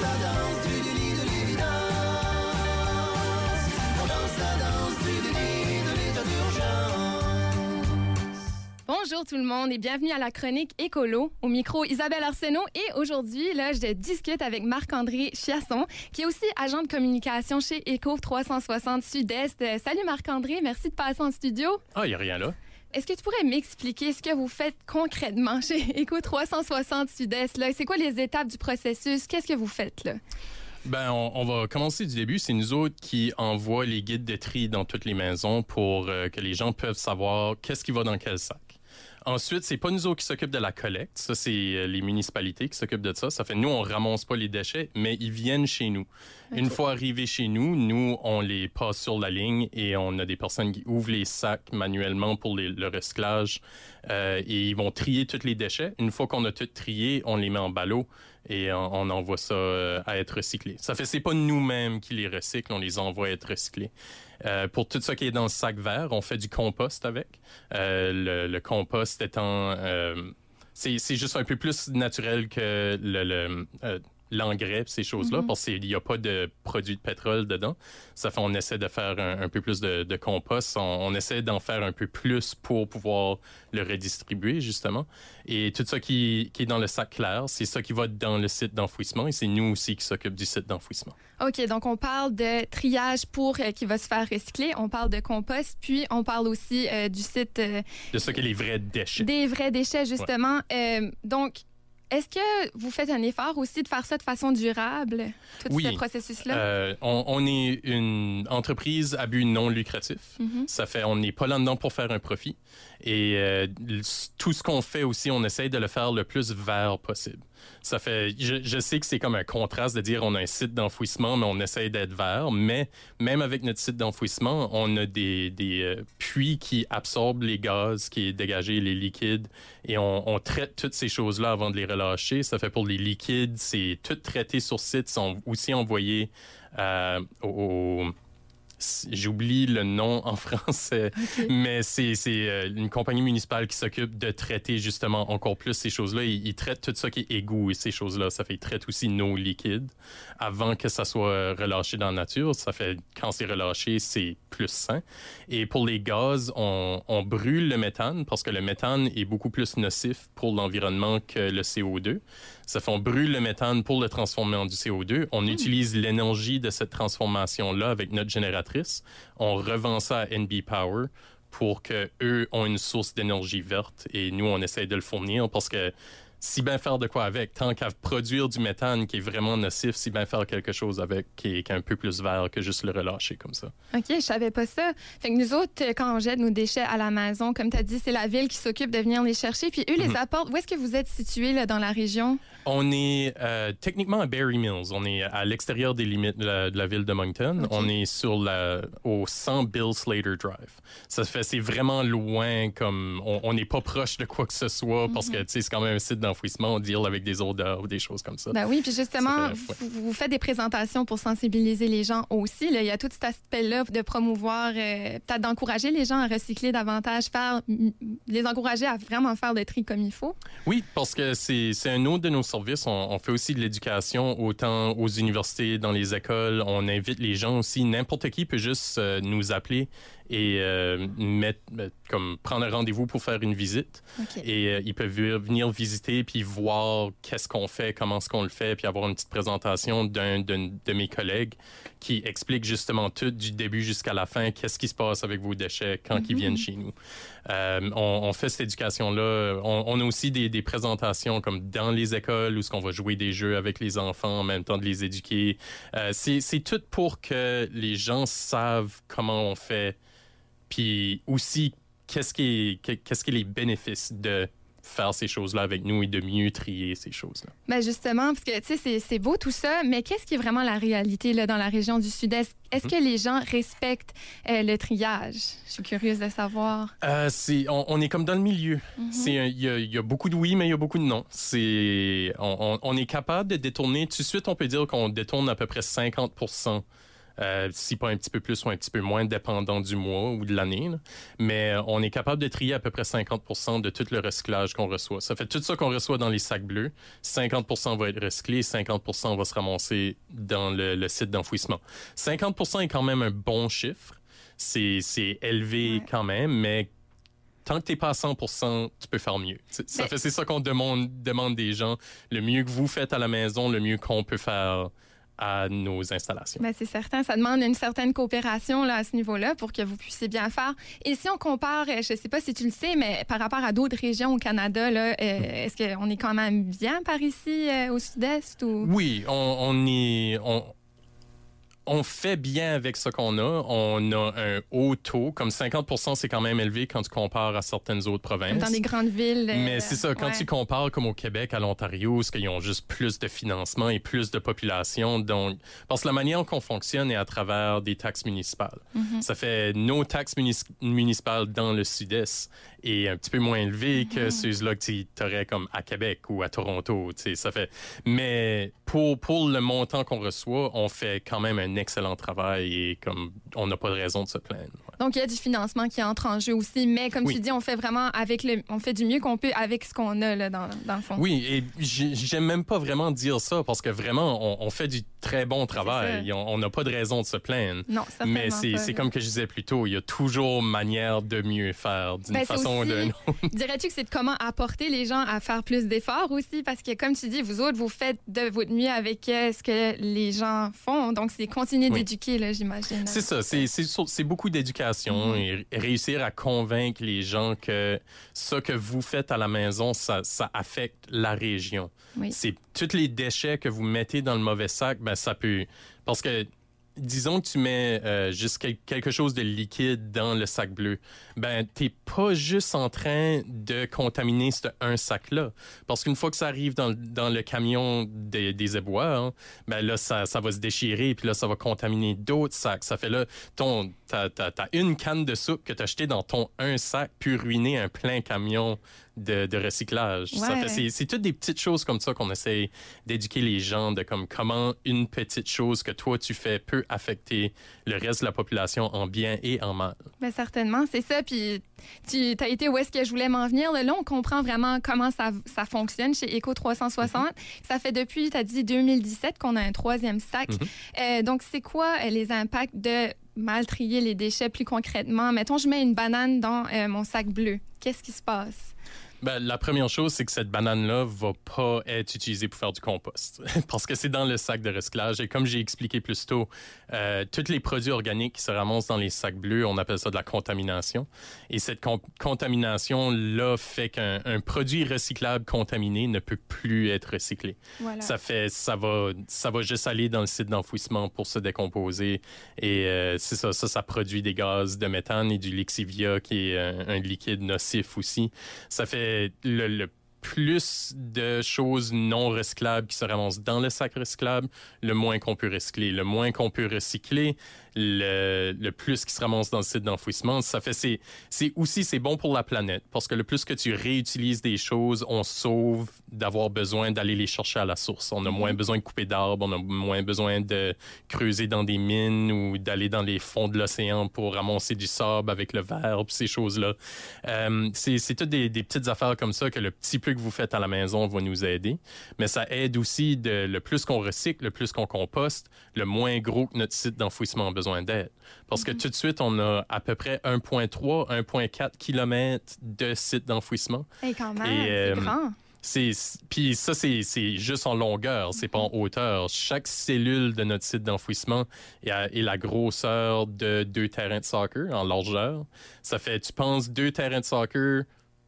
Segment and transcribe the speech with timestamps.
[0.00, 0.70] danse danse de
[1.30, 1.64] l'évidence.
[4.00, 5.10] On danse danse de
[5.98, 7.42] l'état d'urgence.
[8.86, 11.32] Bonjour tout le monde et bienvenue à la chronique Écolo.
[11.42, 12.64] Au micro, Isabelle Arsenault.
[12.74, 17.82] Et aujourd'hui, là, je discute avec Marc-André Chiasson, qui est aussi agent de communication chez
[17.92, 19.60] Éco 360 Sud-Est.
[19.60, 21.68] Euh, Salut Marc-André, merci de passer en studio.
[21.94, 22.54] Ah, il n'y a rien là.
[22.94, 27.58] Est-ce que tu pourrais m'expliquer ce que vous faites concrètement chez Éco 360 Sud-Est?
[27.74, 29.26] C'est quoi les étapes du processus?
[29.26, 30.14] Qu'est-ce que vous faites là?
[30.84, 32.38] Ben, on, va commencer du début.
[32.38, 36.28] C'est nous autres qui envoient les guides de tri dans toutes les maisons pour euh,
[36.28, 38.71] que les gens peuvent savoir qu'est-ce qui va dans quel sac.
[39.24, 41.16] Ensuite, c'est pas nous autres qui s'occupent de la collecte.
[41.16, 43.30] Ça, c'est euh, les municipalités qui s'occupent de ça.
[43.30, 46.06] Ça fait nous, on ramasse pas les déchets, mais ils viennent chez nous.
[46.54, 50.26] Une fois arrivés chez nous, nous, on les passe sur la ligne et on a
[50.26, 53.60] des personnes qui ouvrent les sacs manuellement pour les- le recyclage
[54.10, 55.92] euh, et ils vont trier tous les déchets.
[56.00, 58.06] Une fois qu'on a tout trié, on les met en ballot
[58.48, 60.76] et on, envoie ça euh, à être recyclé.
[60.78, 63.90] Ça fait c'est pas nous-mêmes qui les recyclent, on les envoie être recyclés.
[64.44, 67.40] Euh, pour tout ça qui est dans le sac vert, on fait du compost avec.
[67.74, 69.76] Euh, le, compost étant
[70.74, 73.66] c'est c'est juste un peu plus naturel que le,
[74.32, 77.76] l'engrais ces choses-là parce qu'il n'y a pas de produit de pétrole dedans.
[78.14, 80.76] Ça fait on essaie de faire un, un peu plus de, de compost.
[80.76, 83.38] On, on essaie d'en faire un peu plus pour pouvoir
[83.72, 85.06] le redistribuer justement.
[85.46, 88.38] Et tout ça qui, qui est dans le sac clair, c'est ça qui va dans
[88.38, 91.14] le site d'enfouissement et c'est nous aussi qui s'occupent du site d'enfouissement.
[91.40, 95.10] OK, donc on parle de triage pour euh, qui va se faire recycler, on parle
[95.10, 98.78] de compost, puis on parle aussi euh, du site euh, De qui est les vrais
[98.78, 99.24] déchets.
[99.24, 100.60] des vrais déchets, justement.
[101.24, 101.62] Donc,
[102.12, 105.24] est-ce que vous faites un effort aussi de faire ça de façon durable,
[105.60, 105.84] tout Oui.
[105.84, 106.54] ce processus-là?
[106.56, 110.18] Euh, on, on est une entreprise à but non lucratif.
[110.38, 110.64] Mhm.
[110.68, 112.56] Ça fait, on n'est pas là-dedans pour faire un profit.
[113.02, 113.66] Et euh,
[114.38, 117.42] tout ce qu'on fait aussi, on essaye de le faire le plus vert possible.
[117.82, 120.46] Ça fait, je, je sais que c'est comme un contraste de dire on a un
[120.46, 122.50] site d'enfouissement, mais on essaye d'être vert.
[122.52, 122.88] Mais
[123.20, 128.08] même avec notre site d'enfouissement, on a des, des euh, puits qui absorbent les gaz
[128.08, 129.48] qui est dégagé, les liquides,
[129.84, 132.42] et on, on traite toutes ces choses-là avant de les relâcher.
[132.42, 136.30] Ça fait pour les liquides, c'est tout traité sur site, sont aussi envoyés
[136.78, 138.10] euh, au, au-
[139.10, 141.10] J'oublie le nom en français,
[141.48, 146.24] mais c'est euh, une compagnie municipale qui s'occupe de traiter justement encore plus ces choses-là.
[146.24, 148.30] Ils, ils traitent tout ça qui est égout et ces choses-là.
[148.30, 149.90] Ça fait ils traitent aussi nos liquides
[150.38, 152.54] avant que ça soit euh, relâché dans la nature.
[152.54, 155.02] Ça fait quand c'est relâché, c'est plus sain.
[155.48, 159.50] Et pour les gaz, on, on brûle le méthane parce que le méthane est beaucoup
[159.50, 162.20] plus nocif pour l'environnement que le CO2.
[162.72, 165.26] Ça fait on brûle le méthane pour le transformer en du CO2.
[165.30, 169.04] On utilise l'énergie de cette transformation-là avec notre génératrice.
[169.36, 171.08] On revend ça à NB Power
[171.50, 175.50] pour que eux ont une source d'énergie verte et nous on essaie de le fournir
[175.50, 175.92] parce que
[176.44, 179.94] si bien faire de quoi avec, tant qu'à produire du méthane qui est vraiment nocif,
[179.94, 182.60] si bien faire quelque chose avec qui est, qui est un peu plus vert que
[182.60, 183.68] juste le relâcher comme ça.
[183.96, 184.90] OK, je savais pas ça.
[185.20, 187.76] Fait que nous autres, euh, quand on jette nos déchets à la maison, comme tu
[187.76, 189.70] as dit, c'est la ville qui s'occupe de venir les chercher.
[189.70, 190.08] Puis eux, Mhm.
[190.10, 190.50] les apportent.
[190.52, 192.38] Où est-ce que vous êtes situé là, dans la région?
[192.66, 194.92] On est euh, techniquement à Berry Mills.
[194.92, 197.66] On est à l'extérieur des limites de la, de la ville de Moncton.
[197.70, 200.70] On est sur la, au 100 Bill Slater Drive.
[201.08, 205.08] Ça fait, c'est vraiment loin, comme on n'est pas proche de quoi que ce soit
[205.12, 206.74] parce que tu sais, c'est quand même un site d'enfouissement.
[206.74, 208.52] On deal avec des odeurs ou des choses comme ça.
[208.52, 209.88] Ben oui, puis justement, Ça fait- ouais.
[209.90, 212.70] vous, vous faites des présentations pour sensibiliser les gens aussi.
[212.70, 212.80] Là.
[212.80, 216.72] Il y a tout cet aspect-là de promouvoir, euh, peut-être d'encourager les gens à recycler
[216.72, 217.60] davantage, faire,
[218.26, 220.34] les encourager à vraiment faire le tri comme il faut.
[220.66, 222.86] Oui, parce que c'est c'est un autre de nos services.
[222.86, 226.62] On, on fait aussi de l'éducation autant aux universités, dans les écoles.
[226.66, 227.84] On invite les gens aussi.
[227.84, 229.88] N'importe qui peut juste euh, nous appeler
[230.30, 231.60] et euh, mettre,
[232.08, 234.02] comme prendre un rendez-vous pour faire une visite.
[234.44, 238.48] Et euh, ils peuvent venir- visiter puis voir qu'est-ce qu'on fait, comment est-ce qu'on le
[238.48, 241.54] fait, puis avoir une petite présentation d'un d'un de mes collègues
[242.00, 245.54] qui explique justement tout du début jusqu'à la fin, qu'est-ce qui se passe avec vos
[245.54, 246.92] déchets quand ils viennent chez nous.
[247.50, 249.60] Euh, on, fait cette éducation-là.
[249.64, 253.56] On, a aussi des, présentations comme dans les écoles où ce va jouer des jeux
[253.56, 255.58] avec les enfants en même temps de les éduquer.
[255.96, 259.96] Euh, c'est tout pour que les gens savent comment on fait,
[260.68, 261.74] puis aussi
[262.06, 264.48] qu'est-ce qui est, que- qu'est-ce qui les bénéfices de
[264.82, 267.50] faire ces choses-là avec nous et de mieux trier ces choses-là.
[267.68, 270.64] Ben justement, parce que tu sais, c'est- beau tout ça, mais qu'est-ce qui est vraiment
[270.64, 272.56] la réalité là, dans la région du Sud-Est?
[272.72, 274.12] Est-ce que les gens respectent
[274.50, 275.34] euh, le triage?
[275.66, 276.94] Je suis curieuse de savoir.
[277.04, 277.30] Euh,
[277.68, 278.80] on, on est comme dans le milieu.
[278.98, 279.10] Mhm.
[279.28, 280.98] Un- il y, a- il y a beaucoup de oui, mais il y a beaucoup
[280.98, 281.24] de non.
[282.38, 284.06] On, on- on est capable de détourner.
[284.06, 286.32] Tout de suite, on peut dire qu'on détourne à peu près 50
[287.40, 290.30] euh, si pas un petit peu plus ou un petit peu moins, dépendant du mois
[290.32, 290.90] ou de l'année.
[291.38, 294.74] Mais euh, on est capable de trier à peu près 50% de tout le recyclage
[294.74, 295.20] qu'on reçoit.
[295.20, 296.92] Ça fait tout ça qu'on reçoit dans les sacs bleus.
[297.24, 301.80] 50% va être recyclé, 50% va se ramasser dans le, le site d'enfouissement.
[302.16, 304.14] 50% est quand même un bon chiffre.
[304.56, 306.04] C'est élevé Ouais.
[306.10, 306.88] quand même, mais
[307.64, 309.58] tant que t'es pas à 100% tu peux faire mieux.
[309.68, 311.96] C'est- Ça ça qu'on demande demande des gens.
[312.30, 314.90] Le mieux que vous faites à la maison, le mieux qu'on peut faire
[315.42, 316.60] à nos installations.
[316.62, 319.96] Ben, c'est certain, ça demande une certaine coopération là, à ce niveau-là pour que vous
[319.96, 320.74] puissiez bien faire.
[321.04, 323.40] Et si on compare, euh, je ne sais pas si tu le sais, mais par
[323.40, 327.20] rapport à d'autres régions au Canada, là, euh, est-ce qu'on est quand même bien par
[327.20, 328.86] ici euh, au sud-est ou?
[328.88, 330.38] Oui, on, on est.
[330.44, 330.64] On,
[331.86, 333.64] on fait bien avec ce qu'on a.
[333.68, 335.32] On a un haut taux.
[335.32, 338.58] Comme 50 c'est quand même élevé quand tu compares à certaines autres provinces.
[338.58, 339.50] dans des grandes villes?
[339.50, 340.36] euh, Mais c'est ça, quand ouais.
[340.36, 343.98] tu compares comme au Québec, à l'Ontario, où ils ont juste plus de financement et
[343.98, 345.18] plus de population?
[345.18, 345.58] Donc,
[345.88, 348.78] parce que la manière qu'on fonctionne est à travers des taxes municipales.
[348.94, 349.22] Mhm.
[349.22, 350.34] Ça fait nos taxes
[350.80, 352.50] municipales dans le sud-est
[352.84, 354.08] est un petit peu moins élevées Mhm.
[354.14, 357.10] que ceux-là que tu aurais comme à Québec ou à Toronto.
[357.34, 357.70] Ça fait.
[358.06, 362.96] Mais pour, pour le montant qu'on reçoit, on fait quand même un excellent travail et
[362.96, 364.62] comme on n'a pas de raison de se plaindre.
[364.64, 364.96] ouais.
[365.00, 367.34] Donc, il y a du financement qui entre en jeu aussi, mais comme Oui.
[367.34, 369.94] tu dis, on fait vraiment avec le, on fait du mieux qu'on peut avec ce
[369.94, 371.16] qu'on a là, dans, dans le fond.
[371.18, 374.88] Oui, et j'ai- j'aime même pas vraiment dire ça parce que vraiment, on, on fait
[374.88, 376.30] du très bon travail.
[376.32, 377.82] On n'a pas de raison de se plaindre.
[377.88, 381.40] Non, Mais c'est comme que je disais plus tôt, il y a toujours manière de
[381.40, 383.38] mieux faire d'une Ben, façon ou d'une autre.
[383.52, 386.62] Dirais-tu que c'est de comment apporter les gens à faire plus d'efforts aussi?
[386.62, 389.62] Parce que, comme tu dis, vous autres, vous faites de votre mieux avec euh, ce
[389.62, 391.12] que les gens font.
[391.12, 391.98] Donc, c'est continuer Oui.
[392.00, 393.06] d'éduquer, là, j'imagine.
[393.06, 393.66] C'est ça, c'est-
[394.24, 398.00] beaucoup d'éducation et réussir à convaincre les gens que
[398.34, 401.90] ce que vous faites à la maison, ça, ça affecte la région.
[402.16, 402.30] Oui.
[402.32, 405.66] C'est tous les déchets que vous mettez dans le mauvais sac, ben ça peut...
[406.04, 406.46] Parce que
[406.98, 410.98] disons que tu mets euh, juste quel- quelque chose de liquide dans le sac bleu,
[411.38, 415.52] ben t'es pas juste en train de contaminer ce un sac-là.
[415.86, 419.32] Parce qu'une fois que ça arrive dans, le- camion des, des éboueurs, hein,
[419.66, 422.84] ben là, ça, ça va se déchirer, puis là, ça va contaminer d'autres sacs.
[422.84, 423.24] Ça fait là,
[423.56, 424.28] ton, t'as
[424.74, 428.20] une canne de soupe que t'as acheté dans ton un sac, puis ruiner un plein
[428.20, 428.78] camion
[429.16, 430.32] de, de recyclage.
[430.34, 430.90] Ouais.
[430.90, 432.70] c'est, toutes des petites choses comme ça qu'on essaie
[433.06, 437.52] d'éduquer les gens de comme comment une petite chose que toi tu fais peut affecter
[437.86, 439.94] le reste de la population en bien et en mal.
[440.20, 441.22] Ben, certainement, c'est ça.
[441.22, 441.62] Puis
[442.08, 443.72] tu as été où est-ce que je voulais m'en venir?
[443.72, 447.22] Là, on comprend vraiment comment ça, ça fonctionne chez Eco 360.
[447.22, 447.32] Mm-hmm.
[447.66, 450.48] Ça fait depuis, tu as dit 2017 qu'on a un troisième sac.
[450.50, 450.58] Mhm.
[451.00, 455.32] Euh, donc, c'est quoi euh, les impacts de mal trier les déchets plus concrètement?
[455.32, 457.58] Mettons, je mets une banane dans euh, mon sac bleu.
[457.82, 458.76] Qu'est-ce qui se passe?
[459.22, 462.80] Ben, la première chose, c'est que cette banane-là va pas être utilisée pour faire du
[462.80, 465.20] compost parce que c'est dans le sac de recyclage.
[465.20, 466.48] Et comme j'ai expliqué plus tôt,
[466.92, 470.10] euh, tous les produits organiques qui se ramassent dans les sacs bleus, on appelle ça
[470.10, 471.06] de la contamination.
[471.50, 477.56] Et cette con- contamination-là fait qu'un un produit recyclable contaminé ne peut plus être recyclé.
[477.80, 478.00] Voilà.
[478.00, 482.20] Ça fait, ça va, ça va juste aller dans le site d'enfouissement pour se décomposer.
[482.58, 486.48] Et euh, c'est ça, ça, ça produit des gaz de méthane et du lixivia qui
[486.50, 488.30] est un, un liquide nocif aussi.
[488.68, 489.11] Ça fait
[489.44, 489.88] le, le
[490.22, 494.48] plus de choses non recyclables qui se ramassent dans le sac recyclable,
[494.80, 495.90] le moins qu'on peut recycler.
[495.90, 497.36] Le moins qu'on peut recycler,
[497.74, 500.40] le, le plus qui se ramasse dans le site d'enfouissement.
[500.42, 503.54] Ça fait, c'est, c'est aussi, c'est bon pour la planète parce que le plus que
[503.54, 508.12] tu réutilises des choses, on sauve d'avoir besoin d'aller les chercher à la source.
[508.12, 510.74] On a moins besoin de couper d'arbres, on a moins besoin de
[511.08, 515.30] creuser dans des mines ou d'aller dans les fonds de l'océan pour ramasser du sable
[515.30, 516.74] avec le verre, puis ces choses-là.
[517.28, 520.18] Euh, c'est, c'est toutes des, des petites affaires comme ça que le petit peu que
[520.18, 521.78] vous faites à la maison va nous aider.
[522.18, 526.18] Mais ça aide aussi de le plus qu'on recycle, le plus qu'on composte, le moins
[526.18, 528.10] gros que notre site d'enfouissement a besoin d'aide.
[528.48, 533.26] Parce que tout de suite, on a à peu près 1,3, 1,4 km de site
[533.26, 533.86] d'enfouissement.
[534.02, 535.32] Hey, quand même, Et, c'est euh, grand.
[536.28, 539.28] Puis ça c'est juste en longueur, c'est pas en hauteur.
[539.28, 541.44] Chaque cellule de notre site d'enfouissement
[541.84, 545.44] est, est la grosseur de deux terrains de soccer en largeur.
[545.82, 547.84] Ça fait tu penses deux terrains de soccer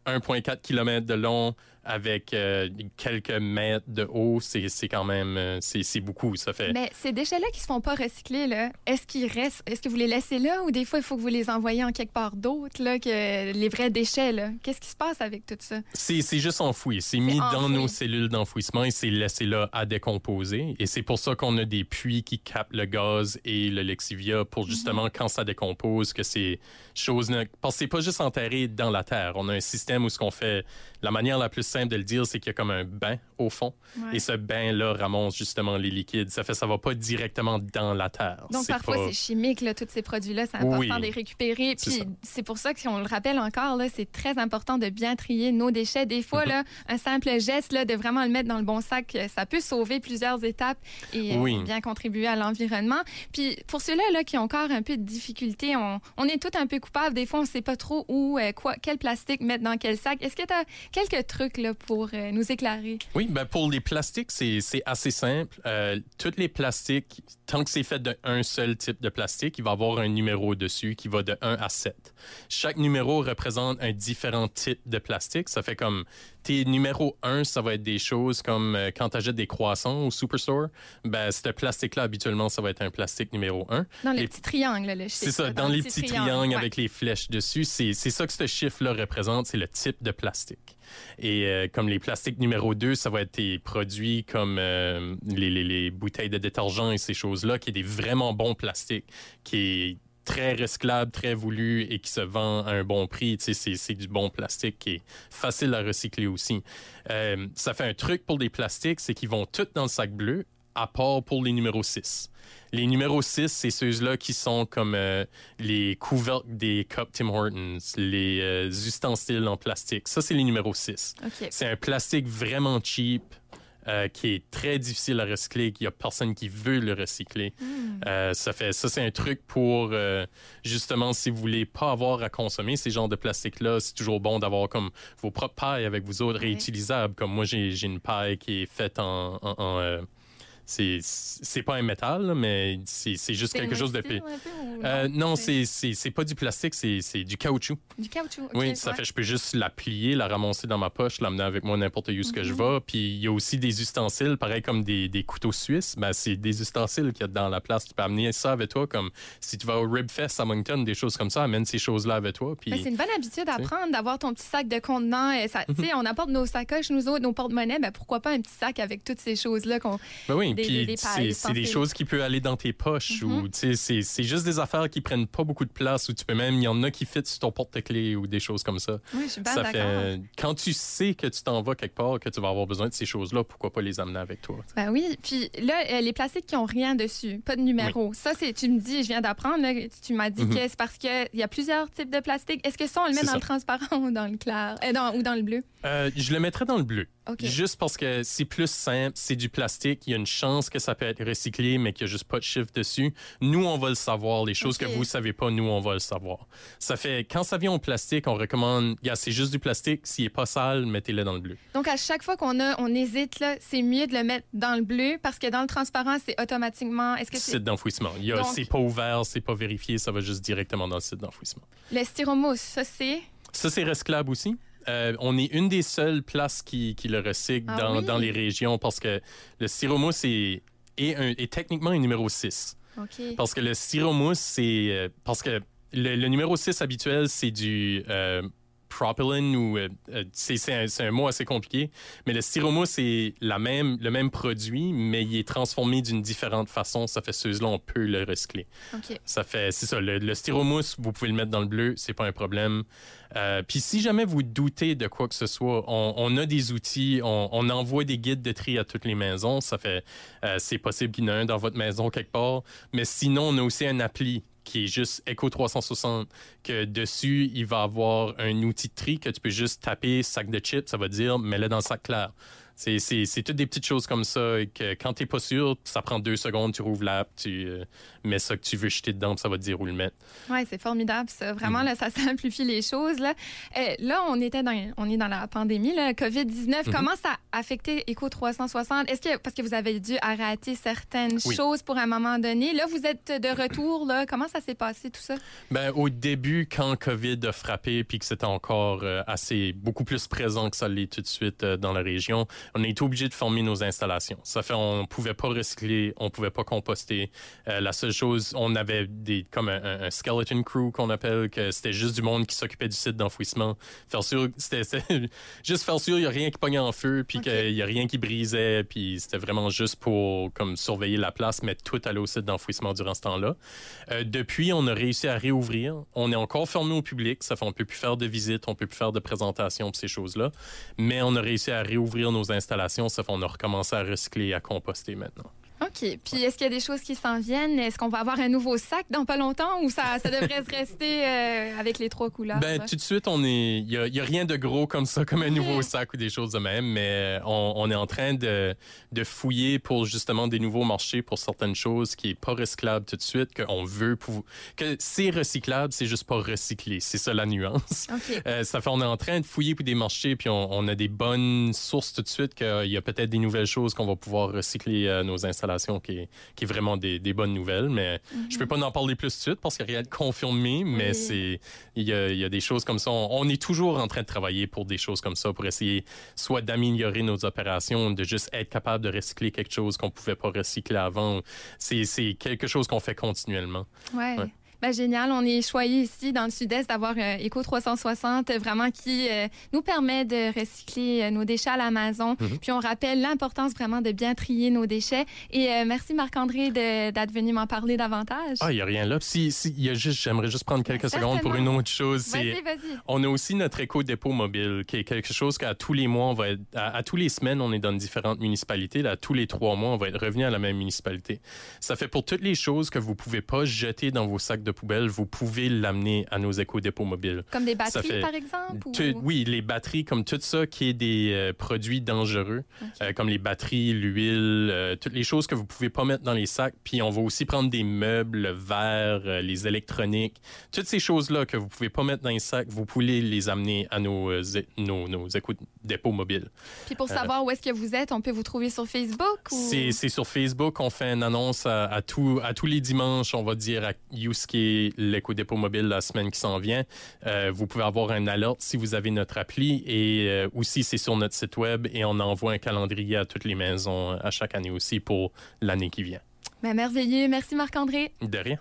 [0.06, 5.58] 1.4 km de long avec euh, quelques mètres de haut, c'est c'est quand même euh,
[5.60, 9.06] c'est c'est beaucoup, ça fait Mais ces déchets-là qui se font pas recycler, là, est-ce
[9.06, 11.28] qu'ils restent, est-ce que vous les laissez là ou des fois il faut que vous
[11.28, 14.50] les envoyez en quelque part d'autre, là, que les vrais déchets, là?
[14.62, 15.80] Qu'est-ce qui se passe avec tout ça?
[15.92, 17.00] C'est c'est juste enfoui.
[17.00, 20.74] C'est mis dans nos cellules d'enfouissement et c'est laissé là à décomposer.
[20.78, 24.44] Et c'est pour ça qu'on a des puits qui captent le gaz et le lexivia
[24.44, 26.60] pour justement, quand ça décompose, que ces
[26.94, 27.30] choses...
[27.30, 27.44] Ne...
[27.60, 29.32] Parce que c'est pas juste enterré dans la terre.
[29.36, 30.64] On a un système système où ce qu'on fait,
[31.02, 33.16] la manière la plus simple de le dire, c'est qu'il y a comme un bain
[33.38, 33.74] au fond.
[33.98, 34.16] Ouais.
[34.16, 36.30] Et ce bain-là ramasse justement les liquides.
[36.30, 38.46] Ça fait ça va pas directement dans la terre.
[38.50, 40.46] Donc, parfois, pas- c'est chimique, là, tous ces produits-là.
[40.46, 40.88] C'est important Oui.
[40.88, 41.74] de les récupérer.
[41.76, 45.52] Puis, c'est pour ça qu'on le rappelle encore, là, c'est très important de bien trier
[45.52, 46.06] nos déchets.
[46.06, 46.48] Des fois, Mhm.
[46.48, 49.46] là, un simple geste, là, de vraiment le mettre dans le bon sac, euh, ça
[49.46, 50.78] peut sauver plusieurs étapes
[51.12, 51.62] et euh, Oui.
[51.64, 53.02] bien contribuer à l'environnement.
[53.32, 56.56] Puis, pour ceux-là là, qui ont encore un peu de difficultés, on, on est tous
[56.58, 57.14] un peu coupables.
[57.14, 59.96] Des fois, on ne sait pas trop où, euh, quoi, quel plastique mettre dans quel
[59.98, 60.22] sac.
[60.22, 62.98] Est-ce que tu as quelques trucs là, pour euh, nous éclairer?
[63.14, 65.60] Oui, ben pour les plastiques, c'est assez simple.
[65.66, 69.72] Euh, tous les plastiques, tant que c'est fait d'un seul type de plastique, il va
[69.72, 72.14] avoir un numéro dessus qui va de 1 à 7.
[72.48, 75.48] Chaque numéro représente un différent type de plastique.
[75.48, 76.04] Ça fait comme
[76.42, 80.06] tes numéros 1, ça va être des choses comme euh, quand tu achètes des croissants
[80.06, 80.68] au Superstore,
[81.04, 83.86] ben ce plastique-là, habituellement, ça va être un plastique numéro 1.
[84.04, 86.02] Dans les Et- petits triangles, là, le chiffre, C'est ça, là, dans les le petits
[86.02, 86.54] petit triangles ouais.
[86.56, 90.73] avec les flèches dessus, c'est ça que ce chiffre-là représente, c'est le type de plastique.
[91.18, 95.50] Et euh, comme les plastiques numéro 2, ça va être tes produits comme euh, les,
[95.50, 99.06] les- les bouteilles de détergent et ces choses-là, qui est des vraiment bons plastiques,
[99.44, 103.36] qui est très recyclable, très voulu et qui se vend à un bon prix.
[103.36, 106.62] Tu sais, c'est- du bon plastique qui est facile à recycler aussi.
[107.10, 110.10] Euh, ça fait un truc pour les plastiques, c'est qu'ils vont tous dans le sac
[110.12, 112.30] bleu, à part pour les numéros 6.
[112.72, 115.24] Les numéros 6, c'est ceux-là qui sont comme euh,
[115.58, 120.08] les couvercles des cups Tim Hortons, les euh, ustensiles en plastique.
[120.08, 121.14] Ça, c'est les numéros 6.
[121.24, 121.48] OK.
[121.50, 123.22] C'est un plastique vraiment cheap,
[123.86, 127.52] euh, qui est très difficile à recycler, qu'il n'y a personne qui veut le recycler.
[127.60, 128.00] Hmm.
[128.06, 130.24] Euh, ça fait ça c'est un truc pour euh,
[130.64, 134.20] justement si vous voulez pas avoir à consommer ces genres de plastique là c'est toujours
[134.20, 134.88] bon d'avoir comme
[135.22, 138.98] vos propres pailles avec vous autres réutilisables comme moi j'ai une paille qui est faite
[138.98, 140.00] en, en- en,
[140.66, 146.10] c'est pas un métal là, mais c'est juste quelque chose de ou euh, non, c'est
[146.14, 147.78] pas du plastique, c'est du caoutchouc.
[147.98, 148.44] du caoutchouc.
[148.44, 148.96] ok, Oui, ça ouais.
[148.96, 152.08] fait je peux juste la plier, la ramasser dans ma poche, l'amener avec moi n'importe
[152.08, 152.58] où ce que je Mhm.
[152.58, 152.80] vais.
[152.86, 155.94] Puis il y a aussi des ustensiles, pareil comme des, des couteaux suisses.
[155.96, 157.84] Ben, c'est des ustensiles qu'il y a dans la place.
[157.86, 160.94] Tu peux amener ça avec toi, comme si tu vas au Ribfest à Moncton, des
[160.94, 162.54] choses comme ça, amène ces choses-là avec toi.
[162.60, 165.30] Puis Ben, c'est une bonne habitude à prendre d'avoir ton petit sac de contenant.
[165.36, 167.78] Euh, ça- tu sais, on apporte nos sacoches, nous autres, nos porte-monnaies.
[167.80, 169.98] Ben, pourquoi pas un petit sac avec toutes ces choses-là qu'on.
[170.28, 173.22] Ben oui, Des- puis des- des c'est- des choses qui peuvent aller dans tes poches
[173.22, 176.34] ou sais, c'est juste des affaires qui prennent pas beaucoup de place ou tu peux
[176.34, 178.98] même il y en a qui fit sur ton porte-clés ou des choses comme ça.
[179.14, 182.18] Oui, je suis bien ça fait quand tu sais que tu t'en vas quelque part
[182.20, 184.56] que tu vas avoir besoin de ces choses-là, pourquoi pas les amener avec toi.
[184.76, 185.16] Ben oui.
[185.22, 188.12] Puis là, euh, les plastiques qui ont rien dessus, pas de numéro.
[188.14, 189.64] Ça, c'est, tu me dis, je viens d'apprendre,
[190.04, 190.54] tu m'as dit Mhm.
[190.54, 192.66] que c'est parce qu'il y a plusieurs types de plastique.
[192.66, 193.34] Est-ce que ça, on le met dans ça.
[193.34, 194.76] le transparent ou dans le clair?
[194.84, 195.62] Euh, dans- ou dans le bleu?
[195.84, 197.06] Euh, je le mettrais dans le bleu.
[197.48, 200.78] Juste parce que c'est plus simple, c'est du plastique, il y a une chance que
[200.78, 203.12] ça peut être recyclé, mais qu'il n'y a juste pas de chiffre dessus.
[203.40, 204.44] Nous, on va le savoir.
[204.44, 206.46] Les choses que vous ne savez pas, nous, on va le savoir.
[206.78, 210.06] Ça fait, quand ça vient au plastique, on recommande, gars, c'est juste du plastique.
[210.06, 211.56] S'il n'est pas sale, mettez-le dans le bleu.
[211.74, 214.76] Donc, à chaque fois qu'on a, on hésite, là, c'est mieux de le mettre dans
[214.76, 217.16] le bleu parce que dans le transparent, c'est automatiquement.
[217.16, 218.10] Est-ce que c'est Site d'enfouissement.
[218.18, 220.96] Il y a- Donc- C'est pas ouvert, c'est pas vérifié, ça va juste directement dans
[220.96, 221.62] le site d'enfouissement.
[221.92, 222.60] le styromousse?
[222.60, 223.20] Ça, c'est?
[223.52, 224.56] Ça, c'est recyclable aussi.
[224.88, 228.04] Euh, on est une des seules places qui, qui le recycle Ah dans, oui?
[228.04, 229.20] dans les régions parce que
[229.60, 230.62] le styromousse est,
[230.98, 232.76] est, un- est techniquement un numéro 6.
[232.98, 233.34] OK.
[233.36, 234.88] Parce que le styromousse, c'est.
[234.90, 235.60] euh, parce que
[235.92, 238.42] le, le numéro 6 habituel, c'est du euh,
[238.96, 239.76] propylene ou.
[239.78, 241.90] euh, euh, c'est un, un mot assez compliqué.
[242.26, 246.68] Mais le styromousse, c'est la même, le même produit, mais il est transformé d'une différente
[246.68, 247.06] façon.
[247.06, 248.66] Ça fait ceux-là, on peut le recycler.
[249.24, 250.00] Ça fait, c'est ça.
[250.00, 252.84] Le, le styromousse, vous pouvez le mettre dans le bleu, c'est pas un problème.
[253.36, 256.70] Euh, Puis si jamais vous doutez de quoi que ce soit, on, on a des
[256.72, 259.60] outils, on, on envoie des guides de tri à toutes les maisons.
[259.60, 260.04] Ça fait,
[260.44, 262.62] euh, c'est possible qu'il y en ait un dans votre maison quelque part.
[262.92, 266.28] Mais sinon, on a aussi un appli qui est juste Echo 360,
[266.62, 270.50] que dessus, il va avoir un outil de tri que tu peux juste taper sac
[270.50, 272.32] de chips, ça va dire mets-le dans le sac clair.
[272.76, 275.76] C'est, c'est, c'est toutes des petites choses comme ça et que quand t'es pas sûr,
[275.84, 277.84] ça prend deux secondes, tu rouvres l'app, tu euh,
[278.24, 280.16] mets ça que tu veux jeter dedans, puis ça va te dire où le mettre.
[280.50, 281.52] Oui, c'est formidable, ça.
[281.52, 281.84] Vraiment, Mm.
[281.86, 283.18] là, ça simplifie les choses.
[283.20, 283.34] Là,
[283.76, 286.68] Euh, là on, était dans, on est dans la pandémie, là, COVID-19.
[286.84, 286.92] Mm-hmm.
[286.92, 289.08] Comment ça a affecté Eco 360?
[289.10, 291.54] Est-ce que, parce que vous avez dû arrêter certaines Oui.
[291.54, 294.26] choses pour un moment donné, là, vous êtes de retour, là.
[294.26, 295.36] Comment ça s'est passé, tout ça?
[295.70, 300.26] Ben, au début, quand COVID a frappé, puis que c'était encore euh, assez beaucoup plus
[300.26, 303.34] présent que ça l'est tout de suite dans la région, on a été obligé de
[303.34, 304.38] former nos installations.
[304.42, 307.30] Ça fait on pouvait pas recycler, on pouvait pas composter.
[307.68, 311.92] Euh, la seule chose, on avait des comme un, skeleton crew qu'on appelle, que c'était
[311.92, 313.76] juste du monde qui s'occupait du site d'enfouissement.
[314.08, 315.02] Faire sûr, c'était
[315.62, 317.86] juste faire sûr il y a rien qui pognait en feu, puis qu'il y a
[317.86, 322.18] rien qui brisait, puis c'était vraiment juste pour comme surveiller la place, mettre tout aller
[322.18, 323.56] au site d'enfouissement durant ce temps-là.
[324.10, 325.96] Euh, depuis, on a réussi à réouvrir.
[326.14, 327.42] On est encore fermé au public.
[327.42, 330.08] Ça fait on peut plus faire de visites, on peut plus faire de présentations ces
[330.08, 330.50] choses-là.
[330.98, 333.08] Mais on a réussi à réouvrir nos installations.
[333.08, 335.50] Ça on a recommencé à recycler et à composter maintenant.
[335.94, 336.18] OK.
[336.24, 337.78] Puis est-ce qu'il y a des choses qui s'en viennent?
[337.78, 340.70] Est-ce qu'on va avoir un nouveau sac dans pas longtemps ou ça, ça devrait se
[340.70, 342.58] rester euh, avec les trois couleurs?
[342.58, 343.78] Ben, tout de suite, on est.
[343.78, 346.52] Il y a, rien de gros comme ça, comme un nouveau sac ou des choses
[346.52, 348.74] de même, mais on, on est en train de,
[349.12, 353.16] de fouiller pour justement des nouveaux marchés pour certaines choses qui est pas recyclable tout
[353.16, 354.44] de suite, qu'on veut pour
[354.76, 357.00] que c'est recyclable, c'est juste pas recyclé.
[357.00, 358.08] C'est ça la nuance.
[358.14, 358.42] OK.
[358.46, 360.88] Euh, ça fait on est en train de fouiller pour des marchés, puis on, on
[360.88, 364.06] a des bonnes sources tout de suite qu'il y a peut-être des nouvelles choses qu'on
[364.06, 367.88] va pouvoir recycler euh, nos installations, qui est, qui est vraiment des, des bonnes nouvelles.
[367.88, 370.02] Mais je peux pas en parler plus tout de suite parce qu'il n'y a rien
[370.02, 371.14] de confirmé, mais Oui.
[371.14, 371.60] c'est
[371.96, 373.10] il y, a, il y a des choses comme ça.
[373.10, 376.04] On, on est toujours en train de travailler pour des choses comme ça, pour essayer
[376.36, 380.50] soit d'améliorer nos opérations, de juste être capable de recycler quelque chose qu'on pouvait pas
[380.50, 381.40] recycler avant.
[381.78, 383.86] C'est c'est quelque chose qu'on fait continuellement.
[384.12, 384.36] Ouais.
[384.38, 384.50] Ouais.
[384.84, 385.32] Ben, génial.
[385.32, 389.48] On est choyé ici dans le sud-est d'avoir euh, Eco 360 euh, vraiment qui euh,
[389.72, 392.36] nous permet de recycler euh, nos déchets à la maison.
[392.38, 392.58] Mhm.
[392.60, 395.24] Puis on rappelle l'importance vraiment de bien trier nos déchets.
[395.50, 398.58] Et euh, merci Marc-André d'être venu m'en parler davantage.
[398.60, 399.16] Ah, il y a rien là.
[399.22, 402.28] Si, si, il y a juste, j'aimerais juste prendre quelques secondes pour une autre chose.
[402.28, 402.98] Vas-y, vas-y.
[403.08, 406.34] On a aussi notre éco-dépôt mobile, qui est quelque chose qu'à tous les mois, on
[406.34, 409.00] va être, à, à tous les semaines, on est dans différentes municipalités.
[409.00, 411.40] Là, à tous les trois mois, on va être revenu à la même municipalité.
[411.80, 414.73] Ça fait pour toutes les choses que vous pouvez pas jeter dans vos sacs de
[414.74, 417.42] poubelle, vous pouvez l'amener à nos éco-dépôts mobiles.
[417.50, 418.86] Comme des batteries, fait par exemple?
[418.86, 422.64] ou- oui, les batteries, comme tout ça qui est des euh, produits dangereux,
[423.02, 426.34] euh, comme les batteries, l'huile, euh, toutes les choses que vous pouvez pas mettre dans
[426.34, 426.74] les sacs.
[426.84, 430.36] Puis on va aussi prendre des meubles, le verre, euh, les électroniques,
[430.72, 433.86] toutes ces choses-là que vous pouvez pas mettre dans les sacs, vous pouvez les amener
[433.90, 434.30] à nos,
[434.78, 436.50] nos, nos éco-dépôts mobiles.
[436.86, 439.40] Puis pour savoir où est-ce que vous êtes, on peut vous trouver sur Facebook?
[439.52, 439.68] Ou...
[439.70, 443.42] C'est sur Facebook, on fait une annonce à, à, tout- à tous les dimanches, on
[443.44, 443.92] va dire à
[444.96, 446.84] L'éco-dépôt mobile la semaine qui s'en vient.
[447.26, 450.98] Euh, vous pouvez avoir un alerte si vous avez notre appli et euh, aussi c'est
[450.98, 454.30] sur notre site web et on envoie un calendrier à toutes les maisons euh, à
[454.30, 456.20] chaque année aussi pour l'année qui vient.
[456.62, 457.28] Ben, merveilleux.
[457.28, 458.12] Merci Marc-André.
[458.22, 458.58] De rien.